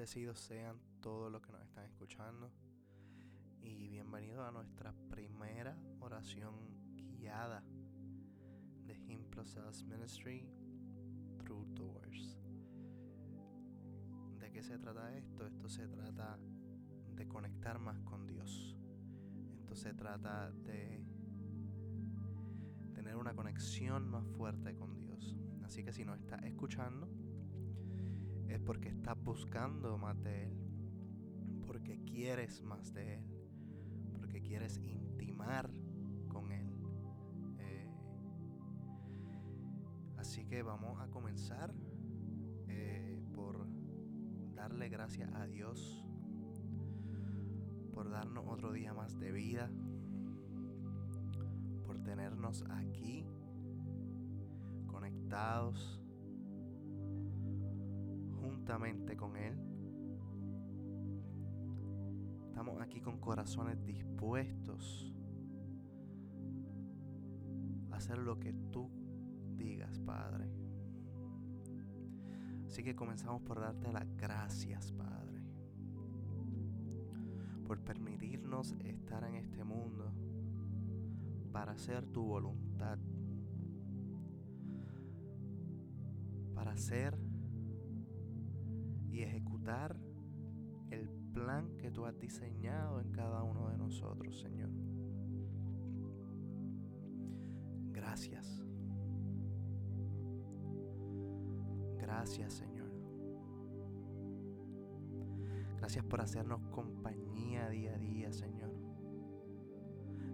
bendecidos 0.00 0.38
sean 0.38 0.80
todos 1.02 1.30
los 1.30 1.42
que 1.42 1.52
nos 1.52 1.60
están 1.60 1.84
escuchando 1.84 2.50
y 3.60 3.86
bienvenidos 3.88 4.48
a 4.48 4.50
nuestra 4.50 4.94
primera 5.10 5.76
oración 6.00 6.54
guiada 7.18 7.62
de 8.86 8.94
Him 8.94 9.26
Ministry 9.90 10.48
Through 11.44 11.74
Doors. 11.74 12.40
¿De 14.38 14.50
qué 14.50 14.62
se 14.62 14.78
trata 14.78 15.14
esto? 15.18 15.46
Esto 15.46 15.68
se 15.68 15.86
trata 15.86 16.38
de 17.14 17.28
conectar 17.28 17.78
más 17.78 18.00
con 18.00 18.26
Dios. 18.26 18.74
Esto 19.58 19.76
se 19.76 19.92
trata 19.92 20.50
de 20.50 21.04
tener 22.94 23.16
una 23.16 23.34
conexión 23.34 24.08
más 24.08 24.26
fuerte 24.38 24.74
con 24.74 24.96
Dios. 24.96 25.36
Así 25.62 25.84
que 25.84 25.92
si 25.92 26.06
nos 26.06 26.18
estás 26.18 26.42
escuchando, 26.44 27.06
es 28.50 28.60
porque 28.60 28.88
estás 28.88 29.16
buscando 29.22 29.96
más 29.96 30.20
de 30.22 30.44
Él, 30.44 30.56
porque 31.66 32.02
quieres 32.04 32.62
más 32.62 32.92
de 32.92 33.14
Él, 33.14 33.24
porque 34.18 34.42
quieres 34.42 34.78
intimar 34.78 35.70
con 36.28 36.50
Él. 36.50 36.68
Eh, 37.58 37.88
así 40.16 40.44
que 40.46 40.62
vamos 40.62 41.00
a 41.00 41.08
comenzar 41.08 41.72
eh, 42.68 43.22
por 43.34 43.66
darle 44.54 44.88
gracias 44.88 45.32
a 45.34 45.46
Dios 45.46 46.04
por 48.00 48.08
darnos 48.08 48.46
otro 48.48 48.72
día 48.72 48.94
más 48.94 49.18
de 49.18 49.30
vida, 49.30 49.70
por 51.84 52.02
tenernos 52.02 52.64
aquí 52.70 53.26
conectados 54.86 55.99
con 59.16 59.36
Él. 59.36 59.58
Estamos 62.46 62.80
aquí 62.80 63.00
con 63.00 63.18
corazones 63.18 63.84
dispuestos 63.84 65.12
a 67.90 67.96
hacer 67.96 68.18
lo 68.18 68.38
que 68.38 68.52
tú 68.70 68.88
digas, 69.56 69.98
Padre. 69.98 70.52
Así 72.64 72.84
que 72.84 72.94
comenzamos 72.94 73.42
por 73.42 73.58
darte 73.58 73.92
las 73.92 74.06
gracias, 74.16 74.92
Padre, 74.92 75.42
por 77.66 77.80
permitirnos 77.80 78.76
estar 78.84 79.24
en 79.24 79.34
este 79.34 79.64
mundo 79.64 80.12
para 81.50 81.72
hacer 81.72 82.06
tu 82.06 82.22
voluntad, 82.22 82.98
para 86.54 86.70
hacer 86.70 87.18
ejecutar 89.70 89.96
el 90.90 91.08
plan 91.32 91.76
que 91.78 91.90
tú 91.90 92.04
has 92.04 92.18
diseñado 92.18 93.00
en 93.00 93.12
cada 93.12 93.42
uno 93.42 93.68
de 93.68 93.78
nosotros, 93.78 94.38
Señor. 94.40 94.70
Gracias. 97.92 98.62
Gracias, 101.98 102.54
Señor. 102.54 102.90
Gracias 105.78 106.04
por 106.04 106.20
hacernos 106.20 106.60
compañía 106.70 107.68
día 107.68 107.94
a 107.94 107.98
día, 107.98 108.32
Señor. 108.32 108.70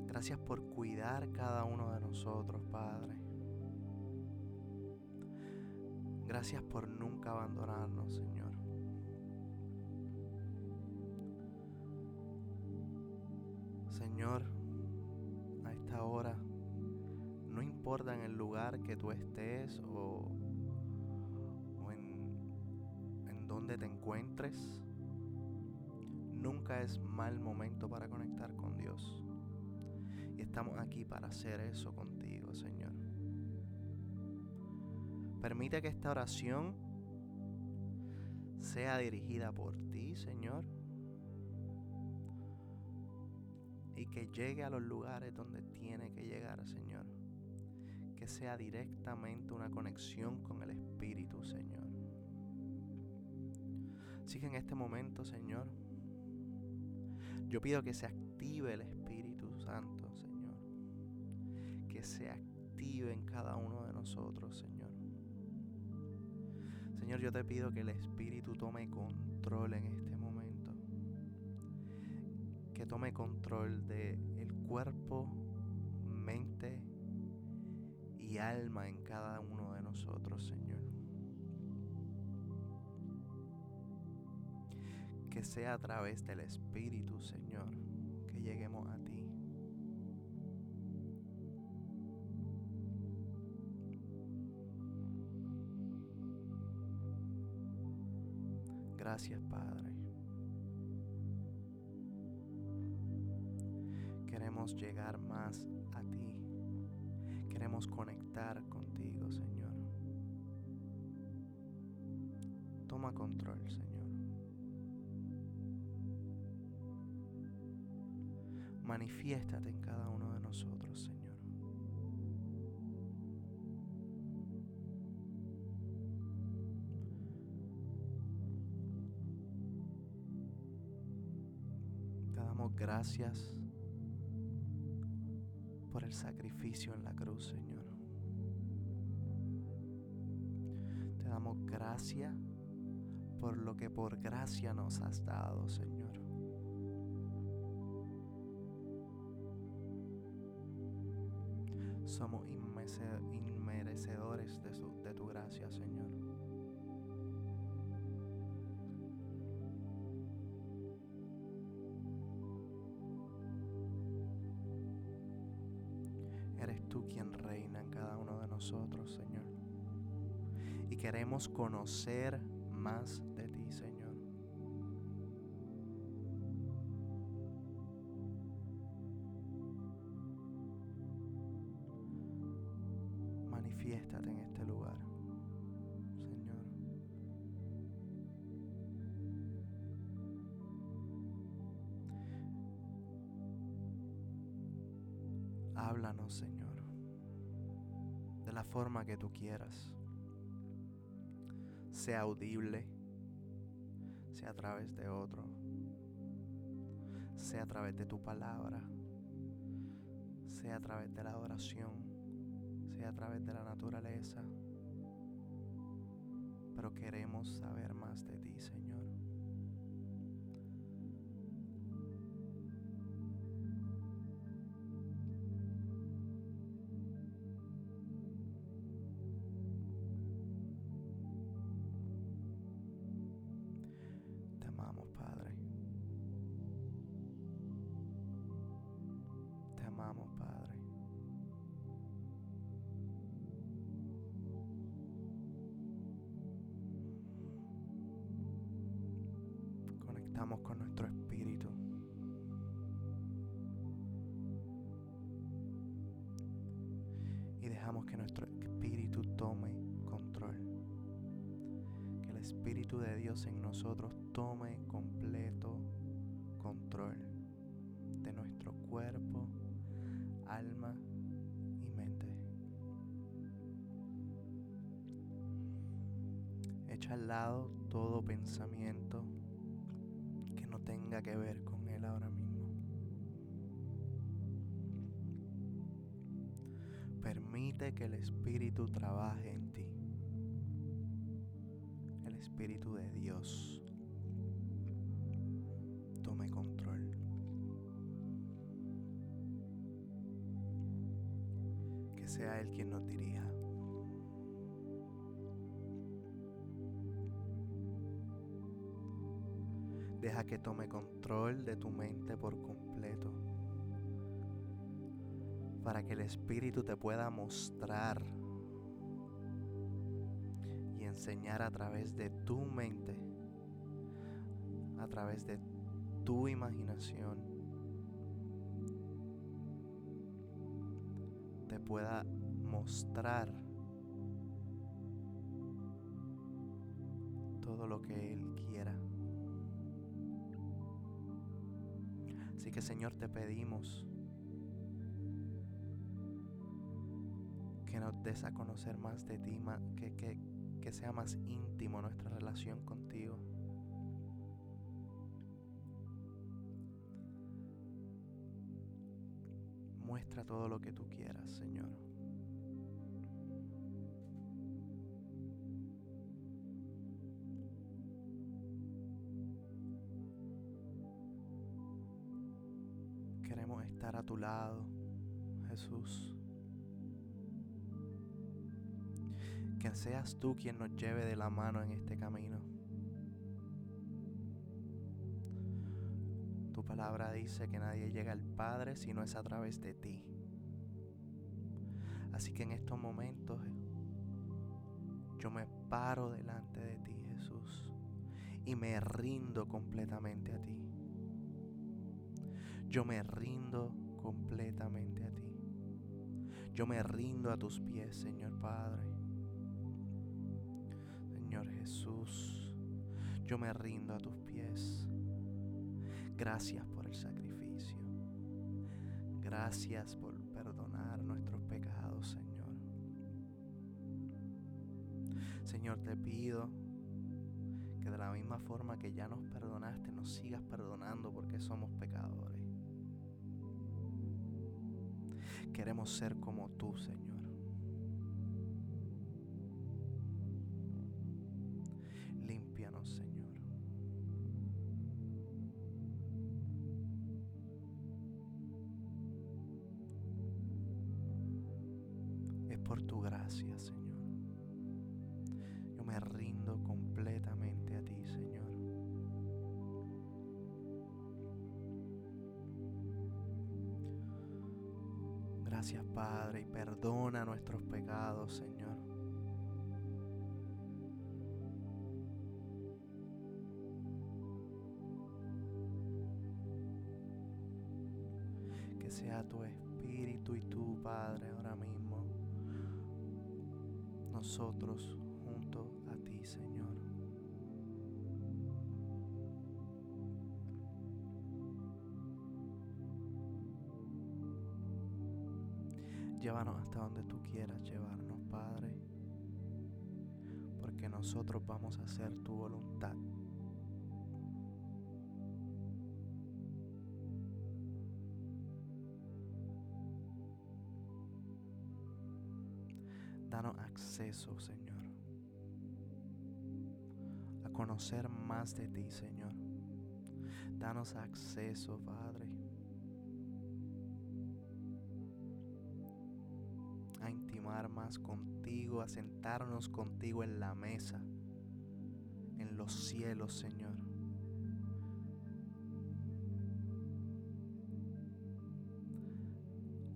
Gracias 0.07 0.39
por 0.39 0.62
cuidar 0.70 1.31
cada 1.33 1.64
uno 1.64 1.92
de 1.92 2.01
nosotros, 2.01 2.62
Padre. 2.70 3.14
Gracias 6.27 6.62
por 6.62 6.89
nunca 6.89 7.31
abandonarnos, 7.31 8.14
Señor. 8.14 8.56
Señor, 14.17 14.45
a 15.67 15.73
esta 15.75 16.03
hora, 16.03 16.35
no 17.51 17.61
importa 17.61 18.15
en 18.15 18.23
el 18.23 18.33
lugar 18.35 18.81
que 18.81 18.97
tú 18.97 19.11
estés 19.11 19.79
o, 19.87 20.31
en, 21.93 23.29
en 23.29 23.47
donde 23.47 23.77
te 23.77 23.85
encuentres, 23.85 24.81
nunca 26.33 26.81
es 26.81 26.99
mal 26.99 27.39
momento 27.39 27.91
para 27.91 28.09
conectar 28.09 28.57
con 28.57 28.79
Dios. 28.79 29.23
Y 30.35 30.41
estamos 30.41 30.79
aquí 30.79 31.05
para 31.05 31.27
hacer 31.27 31.61
eso 31.61 31.95
contigo, 31.95 32.55
Señor. 32.55 32.95
Permite 35.43 35.83
que 35.83 35.89
esta 35.89 36.11
oración 36.11 36.75
sea 38.61 38.97
dirigida 38.97 39.53
por 39.53 39.77
ti, 39.91 40.17
Señor 40.17 40.76
y 43.96 44.07
que 44.07 44.29
llegue 44.29 44.62
a 44.62 44.70
los 44.70 44.83
lugares 44.83 45.34
donde 45.34 45.62
tiene 45.62 46.11
que 46.12 46.23
llegar, 46.23 46.64
Señor. 46.67 47.07
Que 48.14 48.29
sea 48.29 48.57
directamente 48.57 49.52
una 49.52 49.70
conexión 49.70 50.42
con 50.42 50.62
el 50.62 50.70
Espíritu, 50.70 51.42
Señor. 51.42 51.86
Así 54.24 54.39
que 54.39 54.46
en 54.46 54.55
este 54.55 54.74
momento, 54.74 55.24
Señor, 55.24 55.67
yo 57.48 57.61
pido 57.61 57.83
que 57.83 57.95
se 57.95 58.06
active 58.06 58.74
el 58.74 58.83
Espíritu 58.83 59.55
Santo, 59.55 60.14
Señor. 60.14 60.56
Que 61.89 62.02
se 62.02 62.29
active 62.30 63.12
en 63.12 63.24
cada 63.24 63.56
uno 63.56 63.85
de 63.85 63.92
nosotros, 63.92 64.58
Señor. 64.58 64.90
Señor, 66.98 67.20
yo 67.20 67.33
te 67.33 67.45
pido 67.45 67.73
que 67.73 67.80
el 67.80 67.90
Espíritu 67.90 68.56
tome 68.56 68.90
control 68.90 69.74
en 69.74 69.86
este 69.86 70.05
que 72.77 72.85
tome 72.85 73.14
control 73.14 73.87
de 73.87 74.13
el 74.37 74.53
cuerpo, 74.53 75.27
mente 76.05 76.79
y 78.19 78.37
alma 78.37 78.87
en 78.91 79.03
cada 79.03 79.41
uno 79.41 79.73
de 79.73 79.81
nosotros, 79.81 80.47
Señor. 80.47 80.83
Que 85.31 85.42
sea 85.42 85.73
a 85.73 85.79
través 85.79 86.27
del 86.27 86.41
Espíritu, 86.41 87.19
Señor, 87.23 87.70
que 88.27 88.42
lleguemos 88.42 88.86
a 88.91 88.98
ti. 88.98 89.27
Gracias, 98.98 99.41
Padre. 99.45 99.95
Más 105.14 105.64
a 105.94 106.02
ti. 106.02 106.34
Queremos 107.48 107.86
conectar 107.86 108.61
contigo, 108.68 109.30
Señor. 109.30 109.72
Toma 112.89 113.12
control, 113.12 113.61
Señor. 113.70 114.08
Manifiéstate 118.83 119.68
en 119.68 119.80
cada 119.80 120.08
uno 120.08 120.33
de 120.33 120.40
nosotros, 120.40 121.00
Señor. 121.00 121.36
Te 132.34 132.40
damos 132.40 132.75
gracias 132.75 133.52
por 135.96 136.05
el 136.05 136.12
sacrificio 136.12 136.93
en 136.94 137.05
la 137.05 137.14
cruz, 137.14 137.46
Señor. 137.46 137.87
Te 141.17 141.25
damos 141.26 141.65
gracia 141.65 142.37
por 143.41 143.56
lo 143.56 143.75
que 143.75 143.88
por 143.88 144.21
gracia 144.21 144.75
nos 144.75 145.00
has 145.00 145.25
dado, 145.25 145.67
Señor. 145.67 146.12
Somos 152.05 152.47
inmerecedores 153.32 154.62
de, 154.62 155.15
tu 155.15 155.29
gracia, 155.29 155.71
Señor. 155.71 156.11
nosotros, 168.56 169.12
Señor. 169.12 169.44
Y 170.88 170.97
queremos 170.97 171.47
conocer 171.47 172.41
más 172.73 173.23
de 173.35 173.49
ti, 173.49 173.70
Señor. 173.70 174.14
Manifiéstate 183.50 184.31
en 184.31 184.38
este 184.38 184.64
lugar, 184.64 184.97
Señor. 186.23 186.56
Háblanos, 195.75 196.32
Señor 196.32 196.66
forma 198.67 199.05
que 199.05 199.17
tú 199.17 199.33
quieras. 199.33 199.91
Sea 201.91 202.21
audible, 202.21 202.87
sea 204.33 204.51
a 204.51 204.55
través 204.55 204.95
de 204.95 205.09
otro, 205.09 205.45
sea 207.35 207.63
a 207.63 207.67
través 207.67 207.97
de 207.97 208.05
tu 208.05 208.23
palabra, 208.23 208.83
sea 210.47 210.77
a 210.77 210.81
través 210.81 211.15
de 211.15 211.25
la 211.25 211.39
oración, 211.39 212.05
sea 212.97 213.09
a 213.09 213.13
través 213.15 213.47
de 213.47 213.55
la 213.55 213.65
naturaleza. 213.65 214.43
Pero 216.75 216.93
queremos 216.95 217.49
saber 217.57 217.95
más 217.95 218.27
de 218.27 218.37
ti, 218.39 218.59
Señor. 218.59 219.25
Con 250.37 250.79
nuestro 250.79 251.06
espíritu. 251.06 251.67
Y 257.59 257.69
dejamos 257.69 258.05
que 258.05 258.19
nuestro 258.19 258.47
espíritu 258.47 259.23
tome 259.35 259.73
control. 260.05 260.56
Que 262.23 262.31
el 262.31 262.37
Espíritu 262.37 262.99
de 262.99 263.17
Dios 263.17 263.47
en 263.47 263.62
nosotros 263.62 264.15
tome 264.33 264.79
completo 264.87 265.81
control 266.59 267.17
de 268.23 268.33
nuestro 268.35 268.75
cuerpo, 268.75 269.49
alma 270.47 270.94
y 271.81 271.88
mente. 271.88 272.27
Echa 276.88 277.15
al 277.15 277.27
lado 277.27 277.71
todo 277.88 278.23
pensamiento 278.23 279.25
que 281.23 281.37
ver 281.37 281.63
con 281.65 281.89
Él 281.89 282.05
ahora 282.05 282.29
mismo. 282.31 282.47
Permite 287.23 287.95
que 287.95 288.05
el 288.05 288.15
Espíritu 288.15 288.87
trabaje 288.87 289.53
en 289.53 289.73
ti. 289.73 289.87
El 292.25 292.37
Espíritu 292.37 292.95
de 292.95 293.09
Dios 293.11 293.83
tome 296.23 296.51
control. 296.51 297.15
Que 302.17 302.29
sea 302.29 302.61
Él 302.61 302.71
quien 302.73 302.91
nos 302.91 303.07
dirija. 303.07 303.46
Deja 310.26 310.43
que 310.43 310.58
tome 310.58 310.88
control 310.88 311.64
de 311.64 311.76
tu 311.76 311.88
mente 311.88 312.37
por 312.37 312.61
completo. 312.61 313.31
Para 315.84 316.02
que 316.02 316.14
el 316.14 316.23
Espíritu 316.23 316.82
te 316.82 316.96
pueda 316.96 317.31
mostrar 317.31 318.20
y 320.99 321.05
enseñar 321.05 321.62
a 321.62 321.70
través 321.70 322.17
de 322.17 322.31
tu 322.31 322.64
mente, 322.64 323.17
a 324.99 325.06
través 325.06 325.46
de 325.46 325.61
tu 326.25 326.49
imaginación, 326.49 327.38
te 331.69 331.78
pueda 331.78 332.25
mostrar 332.25 333.49
todo 337.61 337.87
lo 337.87 338.02
que 338.02 338.32
Él 338.32 338.40
quiera. 338.56 338.66
Que 342.76 342.82
Señor 342.82 343.14
te 343.14 343.26
pedimos 343.26 344.05
que 347.87 347.99
nos 347.99 348.23
des 348.23 348.44
a 348.44 348.52
conocer 348.52 348.99
más 348.99 349.26
de 349.26 349.38
ti, 349.38 349.58
que, 349.96 350.14
que, 350.14 350.37
que 350.82 350.93
sea 350.93 351.11
más 351.11 351.38
íntimo 351.46 352.02
nuestra 352.02 352.28
relación 352.28 352.84
contigo. 352.84 353.38
Muestra 360.05 360.44
todo 360.44 360.69
lo 360.69 360.78
que 360.78 360.93
tú 360.93 361.08
quieras, 361.08 361.50
Señor. 361.50 362.06
Estar 373.87 374.17
a 374.17 374.23
tu 374.23 374.37
lado, 374.37 374.85
Jesús. 375.69 376.35
Que 379.79 379.94
seas 379.94 380.38
tú 380.38 380.56
quien 380.56 380.79
nos 380.79 380.94
lleve 380.97 381.25
de 381.25 381.37
la 381.37 381.50
mano 381.50 381.83
en 381.83 381.93
este 381.93 382.19
camino. 382.19 382.59
Tu 386.73 386.85
palabra 386.85 387.33
dice 387.33 387.69
que 387.69 387.79
nadie 387.79 388.11
llega 388.11 388.33
al 388.33 388.41
Padre 388.41 388.97
si 388.97 389.15
no 389.15 389.23
es 389.23 389.35
a 389.37 389.43
través 389.43 389.81
de 389.81 389.94
ti. 389.94 390.23
Así 392.33 392.53
que 392.53 392.65
en 392.65 392.73
estos 392.73 392.99
momentos 392.99 393.61
yo 395.38 395.50
me 395.50 395.67
paro 395.88 396.31
delante 396.31 396.81
de 396.81 396.97
ti, 396.99 397.14
Jesús, 397.31 397.90
y 398.64 398.75
me 398.75 399.00
rindo 399.00 399.66
completamente 399.69 400.52
a 400.52 400.61
ti. 400.61 400.86
Yo 402.88 403.05
me 403.05 403.23
rindo 403.23 403.93
completamente 404.23 405.25
a 405.25 405.31
ti. 405.31 405.47
Yo 406.75 406.87
me 406.87 407.02
rindo 407.02 407.50
a 407.50 407.57
tus 407.57 407.81
pies, 407.81 408.16
Señor 408.16 408.59
Padre. 408.61 409.02
Señor 411.25 411.69
Jesús, 411.69 412.75
yo 413.47 413.59
me 413.59 413.73
rindo 413.73 414.14
a 414.14 414.19
tus 414.19 414.38
pies. 414.40 415.07
Gracias 416.37 416.85
por 416.87 417.07
el 417.07 417.14
sacrificio. 417.14 417.97
Gracias 419.40 420.16
por 420.16 420.38
perdonar 420.52 421.23
nuestros 421.23 421.62
pecados, 421.62 422.28
Señor. 422.28 422.57
Señor, 425.62 425.99
te 426.00 426.16
pido 426.16 426.69
que 428.00 428.11
de 428.11 428.19
la 428.19 428.31
misma 428.33 428.59
forma 428.59 428.99
que 428.99 429.12
ya 429.12 429.28
nos 429.28 429.40
perdonaste, 429.45 430.12
nos 430.12 430.31
sigas 430.31 430.62
perdonando 430.62 431.33
porque 431.33 431.59
somos 431.59 431.90
pecadores. 431.93 432.56
Queremos 435.76 436.11
ser 436.16 436.40
como 436.40 436.71
tú, 436.71 436.97
Señor. 436.97 437.37
Límpianos, 442.47 443.11
Señor. 443.11 443.50
Es 452.71 452.78
por 452.78 453.02
tu 453.02 453.21
gracia, 453.21 453.78
Señor. 453.78 454.30
Yo 455.95 456.04
me 456.04 456.18
rindo 456.21 456.83
completamente 456.85 457.75
Gracias 465.87 466.05
Padre 466.16 466.62
y 466.62 466.64
perdona 466.64 467.45
nuestros 467.45 467.81
pecados, 467.85 468.55
Señor. 468.55 468.97
Que 478.99 479.09
sea 479.12 479.45
tu 479.49 479.62
Espíritu 479.62 480.57
y 480.57 480.62
tu 480.62 481.00
Padre 481.05 481.50
ahora 481.50 481.76
mismo. 481.76 482.25
Nosotros 484.33 485.16
junto 485.45 485.87
a 486.11 486.16
ti, 486.16 486.45
Señor. 486.45 487.06
Llévanos 496.47 496.79
hasta 496.79 497.00
donde 497.00 497.25
tú 497.25 497.43
quieras 497.43 497.83
llevarnos, 497.83 498.41
Padre, 498.49 498.88
porque 500.81 501.09
nosotros 501.09 501.67
vamos 501.67 501.99
a 501.99 502.05
hacer 502.05 502.33
tu 502.45 502.55
voluntad. 502.55 503.17
Danos 513.50 513.76
acceso, 513.79 514.57
Señor, 514.61 515.05
a 517.65 517.71
conocer 517.71 518.29
más 518.29 518.76
de 518.76 518.87
ti, 518.87 519.11
Señor. 519.11 519.53
Danos 520.79 521.17
acceso, 521.17 521.99
Padre, 521.99 522.47
más 527.90 528.18
contigo, 528.18 529.02
a 529.02 529.08
sentarnos 529.08 529.88
contigo 529.88 530.44
en 530.44 530.61
la 530.61 530.75
mesa, 530.75 531.20
en 532.58 532.76
los 532.76 532.92
cielos, 533.08 533.58
Señor. 533.58 533.94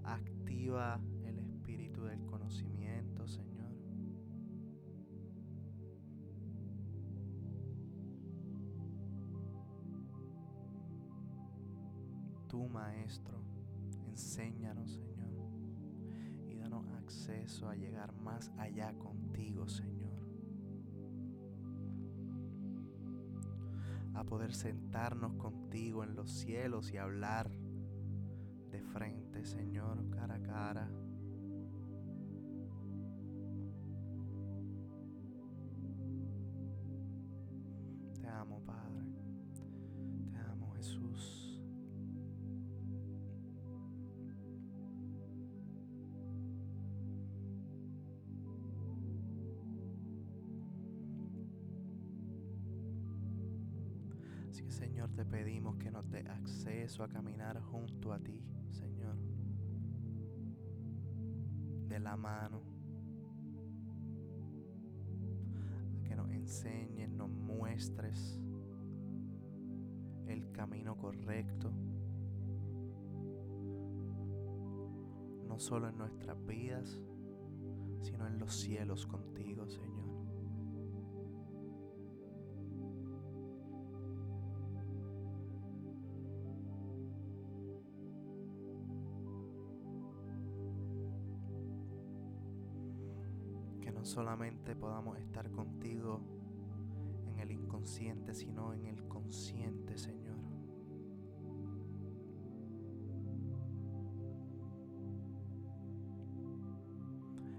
Activa 0.05 1.01
el 1.25 1.39
espíritu 1.39 2.05
del 2.05 2.25
conocimiento, 2.25 3.27
Señor. 3.27 3.75
Tu 12.49 12.69
Maestro, 12.69 13.39
enséñanos, 14.09 14.93
Señor, 14.93 15.20
acceso 17.11 17.69
a 17.69 17.75
llegar 17.75 18.13
más 18.13 18.53
allá 18.57 18.95
contigo, 18.97 19.69
Señor. 19.69 20.13
A 24.15 24.23
poder 24.23 24.55
sentarnos 24.55 25.35
contigo 25.35 26.05
en 26.05 26.15
los 26.15 26.31
cielos 26.31 26.93
y 26.93 26.99
hablar 26.99 27.51
de 28.71 28.81
frente, 28.81 29.45
Señor, 29.45 30.09
cara 30.11 30.37
a 30.37 30.43
cara. 30.43 30.89
Así 54.61 54.67
que 54.67 54.73
Señor, 54.73 55.09
te 55.13 55.25
pedimos 55.25 55.77
que 55.77 55.91
nos 55.91 56.11
dé 56.11 56.21
acceso 56.29 57.03
a 57.03 57.09
caminar 57.09 57.59
junto 57.63 58.13
a 58.13 58.19
ti, 58.19 58.45
Señor. 58.69 59.17
De 61.89 61.99
la 61.99 62.15
mano. 62.15 62.61
Que 66.05 66.15
nos 66.15 66.31
enseñes, 66.31 67.09
nos 67.11 67.31
muestres 67.31 68.39
el 70.27 70.53
camino 70.53 70.95
correcto. 70.99 71.73
No 75.49 75.59
solo 75.59 75.89
en 75.89 75.97
nuestras 75.97 76.45
vidas, 76.45 77.01
sino 78.03 78.27
en 78.27 78.39
los 78.39 78.55
cielos 78.61 79.07
contigo, 79.07 79.67
Señor. 79.67 80.10
Solamente 94.11 94.75
podamos 94.75 95.19
estar 95.19 95.49
contigo 95.53 96.21
en 97.29 97.39
el 97.39 97.53
inconsciente, 97.53 98.35
sino 98.35 98.75
en 98.75 98.87
el 98.87 99.07
consciente, 99.07 99.97
Señor. 99.97 100.37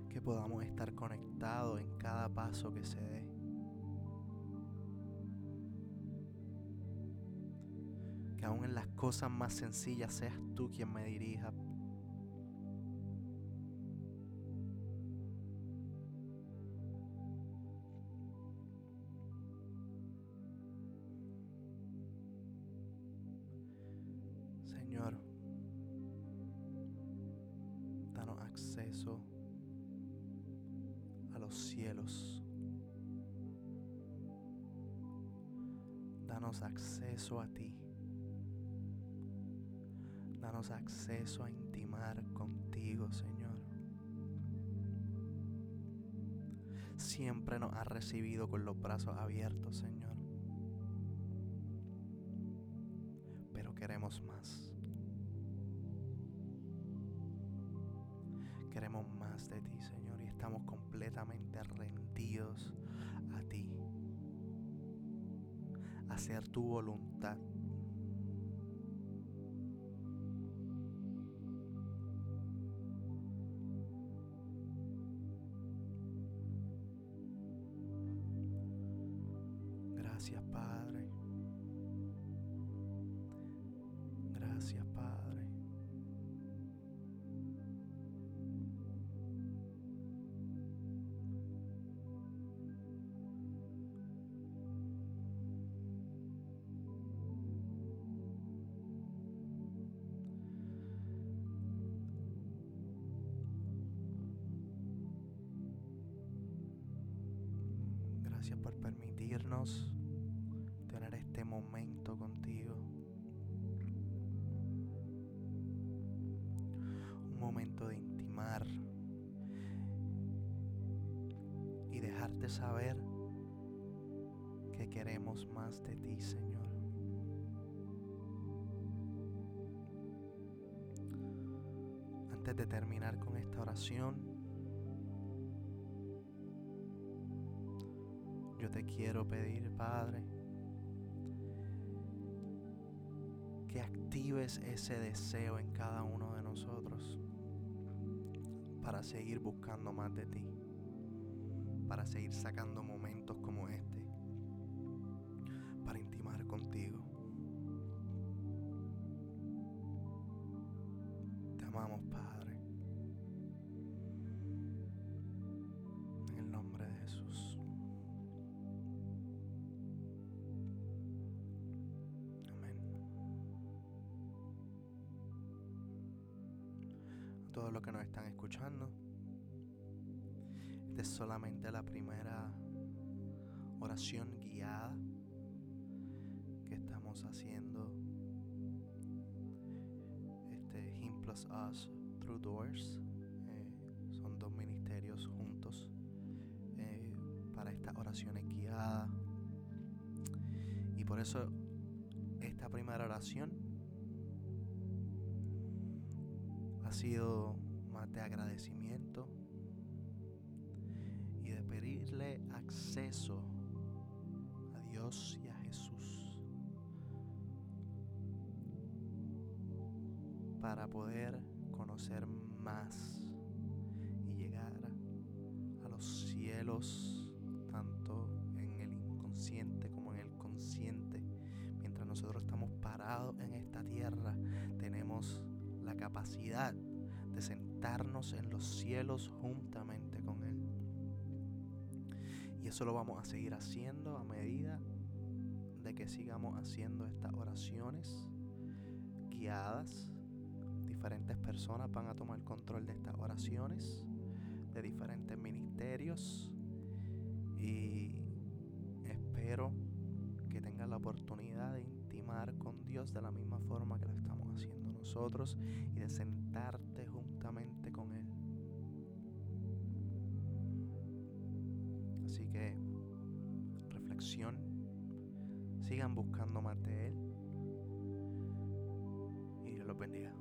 Que 0.10 0.22
podamos 0.22 0.66
estar 0.66 0.94
conectados 0.94 1.80
en 1.80 1.98
cada 1.98 2.28
paso 2.28 2.74
que 2.74 2.84
se 2.84 3.00
dé. 3.00 3.26
Que 8.36 8.46
aún 8.46 8.66
en 8.66 8.76
las 8.76 8.88
cosas 8.88 9.32
más 9.32 9.54
sencillas 9.54 10.14
seas 10.14 10.36
tú 10.54 10.70
quien 10.70 10.92
me 10.92 11.06
dirija, 11.06 11.54
Danos 36.32 36.62
acceso 36.62 37.42
a 37.42 37.48
ti. 37.48 37.76
Danos 40.40 40.72
acceso 40.72 41.44
a 41.44 41.52
intimar 41.52 42.24
contigo, 42.32 43.12
Señor. 43.12 43.60
Siempre 46.96 47.60
nos 47.60 47.74
has 47.74 47.86
recibido 47.86 48.50
con 48.50 48.64
los 48.64 48.82
brazos 48.82 49.18
abiertos, 49.18 49.76
Señor. 49.76 49.91
Hacer 66.12 66.48
tu 66.48 66.62
voluntad. 66.62 67.38
Gracias 108.42 108.58
por 108.58 108.74
permitirnos 108.74 109.94
tener 110.88 111.14
este 111.14 111.46
momento 111.46 112.18
contigo. 112.18 112.76
Un 117.24 117.38
momento 117.40 117.88
de 117.88 117.98
intimar 117.98 118.66
y 121.92 122.00
dejarte 122.00 122.50
saber 122.50 122.98
que 124.72 124.90
queremos 124.90 125.48
más 125.50 125.84
de 125.84 125.96
ti, 125.98 126.20
Señor. 126.20 126.72
Antes 132.32 132.56
de 132.56 132.66
terminar 132.66 133.20
con 133.20 133.38
esta 133.38 133.62
oración, 133.62 134.31
yo 138.62 138.70
te 138.70 138.86
quiero 138.86 139.28
pedir, 139.28 139.72
Padre, 139.72 140.24
que 143.68 143.82
actives 143.82 144.60
ese 144.60 145.00
deseo 145.00 145.58
en 145.58 145.72
cada 145.72 146.04
uno 146.04 146.36
de 146.36 146.44
nosotros. 146.44 147.18
para 148.84 149.04
seguir 149.04 149.40
buscando 149.40 149.94
más 149.94 150.14
de 150.16 150.26
ti, 150.26 150.44
para 151.88 152.04
seguir 152.04 152.34
sacando 152.34 152.84
momentos 152.84 153.38
como 153.38 153.68
este, 153.68 154.01
todos 177.62 177.74
los 177.74 177.84
que 177.84 177.92
nos 177.92 178.02
están 178.02 178.26
escuchando, 178.26 178.90
esta 180.88 181.02
es 181.04 181.08
solamente 181.08 181.72
la 181.72 181.84
primera 181.84 182.52
oración 183.80 184.40
guiada 184.40 184.98
que 186.66 186.74
estamos 186.74 187.24
haciendo. 187.24 187.94
Este 190.50 190.92
Him 191.04 191.22
plus 191.22 191.48
Us 191.70 191.88
Through 192.20 192.42
Doors. 192.42 193.00
eh, 193.46 194.08
son 194.10 194.40
dos 194.40 194.52
ministerios 194.56 195.28
juntos 195.28 195.88
eh, 196.80 197.14
para 197.54 197.72
estas 197.72 197.96
oraciones 197.96 198.44
guiadas. 198.44 199.08
Y 200.96 201.06
por 201.06 201.20
eso 201.20 201.48
esta 202.40 202.70
primera 202.70 203.06
oración 203.06 203.52
ha 206.92 206.94
sido 206.94 207.56
más 207.94 208.12
de 208.12 208.20
agradecimiento 208.20 209.26
y 211.42 211.52
de 211.52 211.64
pedirle 211.64 212.42
acceso 212.54 213.46
a 214.76 214.80
Dios 214.90 215.40
y 215.42 215.48
a 215.48 215.56
Jesús 215.56 216.38
para 220.60 220.90
poder 220.90 221.40
conocer 221.72 222.28
más 222.28 223.24
y 224.26 224.34
llegar 224.34 224.74
a 225.86 225.88
los 225.88 226.26
cielos 226.28 227.26
tanto 227.72 228.28
en 228.58 228.78
el 228.82 228.92
inconsciente 228.92 229.90
como 229.92 230.12
en 230.12 230.20
el 230.20 230.38
consciente. 230.38 231.24
Mientras 231.80 232.06
nosotros 232.06 232.44
estamos 232.44 232.70
parados 232.82 233.40
en 233.40 233.54
esta 233.54 233.82
tierra 233.82 234.36
tenemos 234.78 235.42
capacidad 236.02 236.74
de 236.74 237.42
sentarnos 237.44 238.34
en 238.34 238.50
los 238.50 238.66
cielos 238.80 239.30
juntamente 239.40 240.20
con 240.20 240.42
Él. 240.42 240.60
Y 242.64 242.68
eso 242.68 242.86
lo 242.86 242.94
vamos 242.96 243.20
a 243.22 243.24
seguir 243.24 243.54
haciendo 243.54 244.18
a 244.18 244.24
medida 244.24 244.82
de 245.84 245.94
que 245.94 246.08
sigamos 246.08 246.58
haciendo 246.58 247.06
estas 247.06 247.32
oraciones 247.34 248.28
guiadas. 249.30 250.10
Diferentes 250.88 251.38
personas 251.38 251.92
van 251.92 252.08
a 252.08 252.16
tomar 252.16 252.44
control 252.44 252.88
de 252.88 252.94
estas 252.94 253.14
oraciones, 253.20 254.04
de 254.74 254.82
diferentes 254.82 255.38
ministerios. 255.38 256.52
Y 257.60 258.16
espero 259.06 259.72
que 260.50 260.62
tengan 260.62 260.90
la 260.90 260.98
oportunidad 260.98 261.74
de 261.74 261.84
intimar 261.84 262.58
con 262.58 262.84
Dios 262.86 263.14
de 263.14 263.22
la 263.22 263.30
misma 263.30 263.60
forma 263.60 264.00
que 264.00 264.08
lo 264.08 264.14
estamos 264.14 264.41
y 265.96 266.00
de 266.00 266.10
sentarte 266.10 267.06
juntamente 267.08 267.92
con 267.92 268.14
Él. 268.14 268.26
Así 272.26 272.48
que 272.48 272.78
reflexión, 273.90 274.56
sigan 275.82 276.16
buscando 276.16 276.62
más 276.62 276.82
de 276.84 277.08
Él 277.08 277.16
y 279.66 279.72
Dios 279.72 279.86
los 279.86 279.98
bendiga. 279.98 280.34